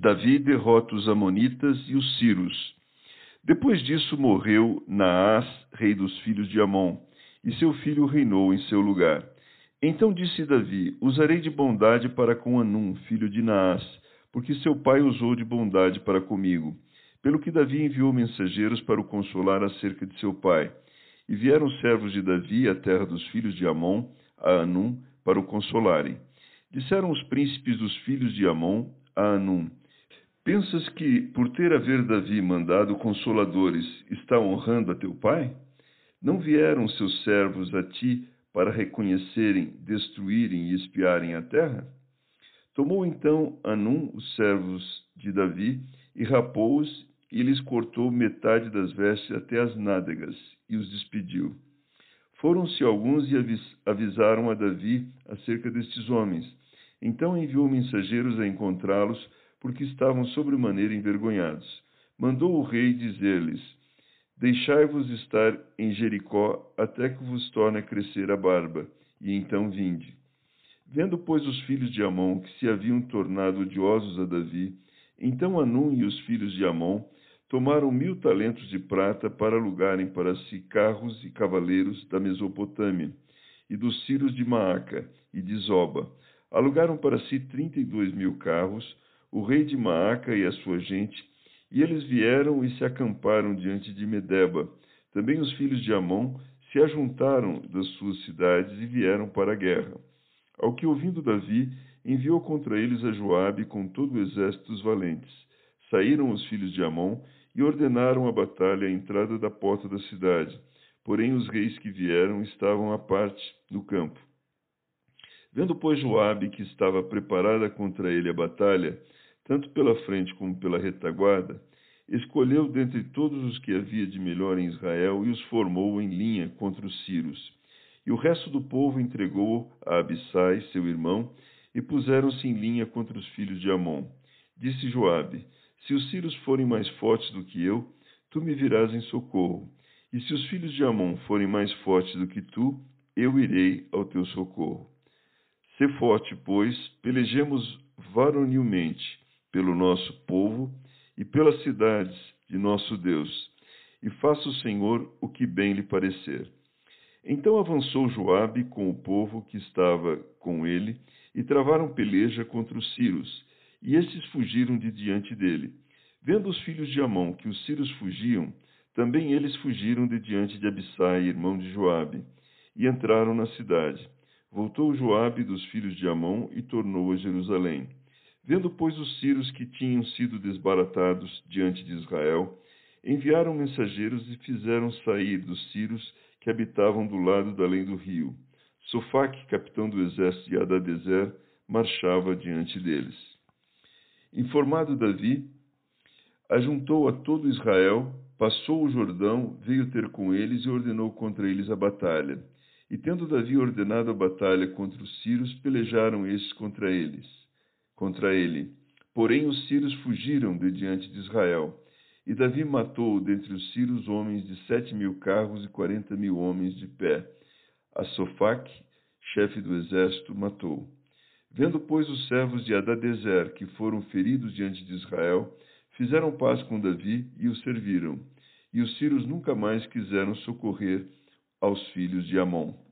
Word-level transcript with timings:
Davi 0.00 0.38
derrota 0.38 0.94
os 0.94 1.08
amonitas 1.08 1.76
e 1.88 1.96
os 1.96 2.18
ciros. 2.18 2.54
Depois 3.42 3.82
disso 3.82 4.16
morreu 4.16 4.80
Naás, 4.86 5.44
rei 5.72 5.92
dos 5.92 6.16
filhos 6.20 6.48
de 6.48 6.60
Amon, 6.60 6.98
e 7.44 7.52
seu 7.54 7.72
filho 7.78 8.06
reinou 8.06 8.54
em 8.54 8.58
seu 8.68 8.80
lugar. 8.80 9.28
Então 9.82 10.12
disse 10.12 10.44
Davi: 10.44 10.96
Usarei 11.00 11.40
de 11.40 11.50
bondade 11.50 12.08
para 12.10 12.36
com 12.36 12.60
Anum, 12.60 12.94
filho 13.08 13.28
de 13.28 13.42
Naás, 13.42 13.82
porque 14.32 14.54
seu 14.60 14.76
pai 14.76 15.00
usou 15.00 15.34
de 15.34 15.44
bondade 15.44 15.98
para 15.98 16.20
comigo. 16.20 16.76
Pelo 17.20 17.40
que 17.40 17.50
Davi 17.50 17.82
enviou 17.82 18.12
mensageiros 18.12 18.80
para 18.82 19.00
o 19.00 19.04
consolar 19.04 19.64
acerca 19.64 20.06
de 20.06 20.16
seu 20.20 20.32
pai. 20.32 20.70
E 21.28 21.34
vieram 21.34 21.66
os 21.66 21.80
servos 21.80 22.12
de 22.12 22.22
Davi 22.22 22.68
à 22.68 22.74
terra 22.76 23.04
dos 23.04 23.26
filhos 23.30 23.52
de 23.56 23.66
Amon, 23.66 24.04
a 24.38 24.60
Anum, 24.60 25.02
para 25.24 25.40
o 25.40 25.44
consolarem. 25.44 26.16
Disseram 26.70 27.10
os 27.10 27.20
príncipes 27.24 27.76
dos 27.78 27.96
filhos 28.04 28.32
de 28.36 28.46
Amon 28.46 28.96
a 29.16 29.34
Anum: 29.34 29.68
Pensas 30.48 30.88
que, 30.94 31.20
por 31.34 31.50
ter 31.50 31.74
a 31.74 31.78
ver 31.78 32.02
Davi 32.04 32.40
mandado 32.40 32.96
consoladores, 32.96 33.84
está 34.10 34.40
honrando 34.40 34.90
a 34.90 34.94
teu 34.94 35.14
pai? 35.14 35.54
Não 36.22 36.38
vieram 36.38 36.88
seus 36.88 37.22
servos 37.22 37.74
a 37.74 37.82
ti 37.82 38.26
para 38.50 38.70
reconhecerem, 38.70 39.74
destruírem 39.80 40.70
e 40.70 40.74
espiarem 40.74 41.34
a 41.34 41.42
terra? 41.42 41.86
Tomou 42.74 43.04
então 43.04 43.58
Anum 43.62 44.10
os 44.14 44.36
servos 44.36 45.04
de 45.14 45.32
Davi 45.32 45.82
e 46.16 46.24
rapou-os 46.24 47.06
e 47.30 47.42
lhes 47.42 47.60
cortou 47.60 48.10
metade 48.10 48.70
das 48.70 48.90
vestes 48.94 49.30
até 49.36 49.60
as 49.60 49.76
nádegas 49.76 50.34
e 50.66 50.78
os 50.78 50.90
despediu. 50.90 51.54
Foram-se 52.40 52.82
alguns 52.82 53.30
e 53.30 53.36
avisaram 53.84 54.48
a 54.48 54.54
Davi 54.54 55.12
acerca 55.28 55.70
destes 55.70 56.08
homens. 56.08 56.50
Então 57.02 57.36
enviou 57.36 57.68
mensageiros 57.68 58.40
a 58.40 58.46
encontrá-los, 58.46 59.28
porque 59.60 59.84
estavam 59.84 60.24
sobremaneira 60.26 60.94
envergonhados. 60.94 61.82
Mandou 62.18 62.56
o 62.56 62.62
rei 62.62 62.92
dizer-lhes: 62.92 63.60
Deixai-vos 64.36 65.10
estar 65.10 65.58
em 65.78 65.92
Jericó 65.92 66.72
até 66.76 67.08
que 67.08 67.24
vos 67.24 67.50
torne 67.50 67.78
a 67.78 67.82
crescer 67.82 68.30
a 68.30 68.36
barba, 68.36 68.86
e 69.20 69.34
então 69.34 69.70
vinde. 69.70 70.16
Vendo, 70.86 71.18
pois, 71.18 71.46
os 71.46 71.60
filhos 71.62 71.92
de 71.92 72.02
Amon 72.02 72.40
que 72.40 72.58
se 72.58 72.68
haviam 72.68 73.02
tornado 73.02 73.60
odiosos 73.60 74.18
a 74.18 74.24
Davi, 74.24 74.74
então 75.18 75.60
Anum 75.60 75.92
e 75.92 76.04
os 76.04 76.18
filhos 76.20 76.52
de 76.54 76.64
Amon 76.64 77.02
tomaram 77.48 77.90
mil 77.90 78.16
talentos 78.16 78.68
de 78.68 78.78
prata 78.78 79.28
para 79.28 79.56
alugarem 79.56 80.06
para 80.06 80.36
si 80.36 80.60
carros 80.60 81.24
e 81.24 81.30
cavaleiros 81.30 82.06
da 82.08 82.20
Mesopotâmia, 82.20 83.10
e 83.68 83.76
dos 83.76 84.06
Círios 84.06 84.34
de 84.34 84.44
Maaca 84.44 85.08
e 85.32 85.42
de 85.42 85.56
Zoba. 85.58 86.10
Alugaram 86.50 86.96
para 86.96 87.18
si 87.26 87.40
trinta 87.40 87.78
e 87.80 87.84
dois 87.84 88.14
mil 88.14 88.36
carros, 88.36 88.96
o 89.30 89.42
rei 89.42 89.64
de 89.64 89.76
Maaca 89.76 90.34
e 90.34 90.44
a 90.44 90.52
sua 90.52 90.78
gente, 90.78 91.22
e 91.70 91.82
eles 91.82 92.04
vieram 92.04 92.64
e 92.64 92.70
se 92.76 92.84
acamparam 92.84 93.54
diante 93.54 93.92
de 93.92 94.06
Medeba. 94.06 94.68
Também 95.12 95.38
os 95.40 95.52
filhos 95.54 95.82
de 95.82 95.92
Amon 95.92 96.38
se 96.72 96.78
ajuntaram 96.80 97.60
das 97.68 97.86
suas 97.98 98.22
cidades 98.24 98.72
e 98.78 98.86
vieram 98.86 99.28
para 99.28 99.52
a 99.52 99.56
guerra. 99.56 99.98
Ao 100.58 100.74
que 100.74 100.86
ouvindo 100.86 101.22
Davi, 101.22 101.70
enviou 102.04 102.40
contra 102.40 102.78
eles 102.78 103.04
a 103.04 103.12
Joabe 103.12 103.64
com 103.64 103.86
todo 103.88 104.14
o 104.14 104.20
exército 104.20 104.72
dos 104.72 104.82
valentes. 104.82 105.30
Saíram 105.90 106.30
os 106.30 106.44
filhos 106.46 106.72
de 106.72 106.82
Amon 106.82 107.20
e 107.54 107.62
ordenaram 107.62 108.26
a 108.26 108.32
batalha 108.32 108.86
à 108.86 108.90
entrada 108.90 109.38
da 109.38 109.50
porta 109.50 109.88
da 109.88 109.98
cidade. 110.00 110.58
Porém, 111.04 111.32
os 111.32 111.48
reis 111.48 111.78
que 111.78 111.90
vieram 111.90 112.42
estavam 112.42 112.92
à 112.92 112.98
parte 112.98 113.42
no 113.70 113.82
campo. 113.84 114.18
Vendo, 115.52 115.74
pois, 115.74 115.98
Joabe 115.98 116.50
que 116.50 116.62
estava 116.62 117.02
preparada 117.02 117.70
contra 117.70 118.12
ele 118.12 118.28
a 118.28 118.34
batalha, 118.34 118.98
tanto 119.48 119.70
pela 119.70 119.94
frente 120.04 120.32
como 120.34 120.54
pela 120.60 120.78
retaguarda, 120.78 121.60
escolheu 122.06 122.68
dentre 122.68 123.02
todos 123.04 123.42
os 123.44 123.58
que 123.60 123.74
havia 123.74 124.06
de 124.06 124.20
melhor 124.20 124.58
em 124.58 124.66
Israel 124.66 125.24
e 125.24 125.30
os 125.30 125.40
formou 125.44 126.00
em 126.00 126.08
linha 126.08 126.50
contra 126.50 126.86
os 126.86 127.04
Círios. 127.04 127.52
E 128.06 128.12
o 128.12 128.16
resto 128.16 128.50
do 128.50 128.60
povo 128.60 129.00
entregou 129.00 129.72
a 129.84 129.98
Abissai, 129.98 130.60
seu 130.72 130.86
irmão, 130.86 131.32
e 131.74 131.80
puseram-se 131.80 132.46
em 132.46 132.52
linha 132.52 132.86
contra 132.86 133.18
os 133.18 133.26
filhos 133.28 133.60
de 133.60 133.70
Amon. 133.70 134.04
Disse 134.56 134.88
Joabe: 134.90 135.44
se 135.86 135.94
os 135.94 136.10
sírios 136.10 136.34
forem 136.36 136.66
mais 136.66 136.88
fortes 136.98 137.30
do 137.32 137.44
que 137.44 137.62
eu, 137.62 137.86
tu 138.30 138.42
me 138.42 138.54
virás 138.54 138.92
em 138.92 139.00
socorro. 139.02 139.70
E 140.12 140.20
se 140.20 140.34
os 140.34 140.44
filhos 140.46 140.72
de 140.74 140.84
Amon 140.84 141.16
forem 141.26 141.46
mais 141.46 141.72
fortes 141.84 142.14
do 142.16 142.26
que 142.26 142.42
tu, 142.42 142.78
eu 143.16 143.38
irei 143.38 143.86
ao 143.92 144.04
teu 144.04 144.24
socorro. 144.26 144.90
Se 145.76 145.88
forte, 145.98 146.34
pois, 146.44 146.76
pelejemos 147.02 147.78
varonilmente 148.12 149.27
pelo 149.52 149.74
nosso 149.74 150.12
povo 150.26 150.70
e 151.16 151.24
pelas 151.24 151.62
cidades 151.62 152.16
de 152.48 152.56
nosso 152.56 152.96
Deus, 152.96 153.50
e 154.02 154.10
faça 154.10 154.48
o 154.48 154.54
Senhor 154.54 155.12
o 155.20 155.28
que 155.28 155.46
bem 155.46 155.72
lhe 155.72 155.82
parecer. 155.82 156.50
Então 157.24 157.58
avançou 157.58 158.08
Joabe 158.08 158.64
com 158.64 158.88
o 158.88 158.94
povo 158.94 159.42
que 159.42 159.58
estava 159.58 160.16
com 160.40 160.66
ele, 160.66 160.96
e 161.34 161.42
travaram 161.42 161.94
peleja 161.94 162.44
contra 162.44 162.76
os 162.76 162.94
sírios, 162.94 163.44
e 163.82 163.94
estes 163.94 164.24
fugiram 164.26 164.78
de 164.78 164.90
diante 164.90 165.34
dele. 165.34 165.72
Vendo 166.22 166.48
os 166.48 166.58
filhos 166.62 166.88
de 166.88 167.00
Amon 167.00 167.32
que 167.32 167.48
os 167.48 167.64
sírios 167.64 167.90
fugiam, 167.92 168.52
também 168.94 169.32
eles 169.32 169.54
fugiram 169.56 170.06
de 170.06 170.18
diante 170.18 170.58
de 170.58 170.66
Abissai, 170.66 171.22
irmão 171.22 171.56
de 171.56 171.70
Joabe, 171.70 172.24
e 172.74 172.86
entraram 172.86 173.34
na 173.34 173.46
cidade. 173.48 174.08
Voltou 174.50 174.94
Joabe 174.94 175.44
dos 175.44 175.64
filhos 175.66 175.96
de 175.96 176.08
Amon 176.08 176.48
e 176.52 176.62
tornou 176.62 177.12
a 177.12 177.16
Jerusalém. 177.16 177.88
Vendo, 178.48 178.70
pois, 178.70 178.98
os 178.98 179.20
sírios 179.20 179.50
que 179.50 179.66
tinham 179.66 180.02
sido 180.02 180.38
desbaratados 180.38 181.44
diante 181.50 181.84
de 181.84 181.92
Israel, 181.92 182.58
enviaram 183.04 183.52
mensageiros 183.52 184.26
e 184.26 184.38
fizeram 184.38 184.90
sair 185.04 185.36
dos 185.36 185.70
sírios 185.70 186.14
que 186.40 186.48
habitavam 186.48 187.06
do 187.06 187.18
lado 187.18 187.54
da 187.54 187.64
além 187.64 187.84
do 187.84 187.94
rio. 187.94 188.34
Sofaque, 188.86 189.44
capitão 189.48 189.90
do 189.90 190.00
exército 190.00 190.48
de 190.48 190.56
Adadezer, 190.56 191.30
marchava 191.68 192.34
diante 192.34 192.80
deles. 192.80 193.14
Informado 194.32 194.96
Davi, 194.96 195.44
ajuntou 196.48 197.06
a 197.06 197.12
todo 197.12 197.50
Israel, 197.50 198.10
passou 198.38 198.82
o 198.82 198.90
Jordão, 198.90 199.58
veio 199.60 199.90
ter 199.90 200.08
com 200.08 200.32
eles 200.32 200.64
e 200.64 200.70
ordenou 200.70 201.12
contra 201.12 201.46
eles 201.46 201.68
a 201.68 201.76
batalha. 201.76 202.42
E 202.90 202.96
tendo 202.96 203.28
Davi 203.28 203.58
ordenado 203.58 204.10
a 204.10 204.14
batalha 204.14 204.68
contra 204.68 205.02
os 205.02 205.22
sírios, 205.22 205.52
pelejaram 205.56 206.26
estes 206.26 206.54
contra 206.54 206.90
eles, 206.90 207.26
contra 207.98 208.32
ele. 208.32 208.70
Porém 209.12 209.46
os 209.46 209.66
sírios 209.66 209.92
fugiram 210.02 210.56
de 210.56 210.70
diante 210.70 211.10
de 211.10 211.18
Israel. 211.18 211.76
E 212.24 212.32
Davi 212.32 212.64
matou 212.64 213.20
dentre 213.20 213.52
os 213.52 213.72
sírios 213.72 214.06
homens 214.06 214.46
de 214.46 214.54
sete 214.66 214.94
mil 214.94 215.18
carros 215.18 215.64
e 215.64 215.68
quarenta 215.68 216.16
mil 216.16 216.38
homens 216.38 216.76
de 216.76 216.86
pé. 216.86 217.26
A 217.96 218.04
Sofaque, 218.04 218.72
chefe 219.34 219.60
do 219.60 219.74
exército, 219.74 220.32
matou. 220.32 220.88
Vendo, 221.50 221.80
pois, 221.80 222.08
os 222.08 222.28
servos 222.28 222.64
de 222.64 222.72
Adadezer 222.72 223.54
que 223.54 223.66
foram 223.66 224.02
feridos 224.02 224.54
diante 224.54 224.84
de 224.84 224.94
Israel, 224.94 225.52
fizeram 225.96 226.30
paz 226.36 226.62
com 226.64 226.78
Davi 226.78 227.26
e 227.36 227.48
o 227.48 227.56
serviram. 227.56 228.20
E 228.72 228.80
os 228.80 228.96
sírios 228.98 229.26
nunca 229.26 229.56
mais 229.56 229.84
quiseram 229.86 230.36
socorrer 230.36 231.04
aos 231.60 231.84
filhos 231.88 232.28
de 232.28 232.38
Amon. 232.38 232.74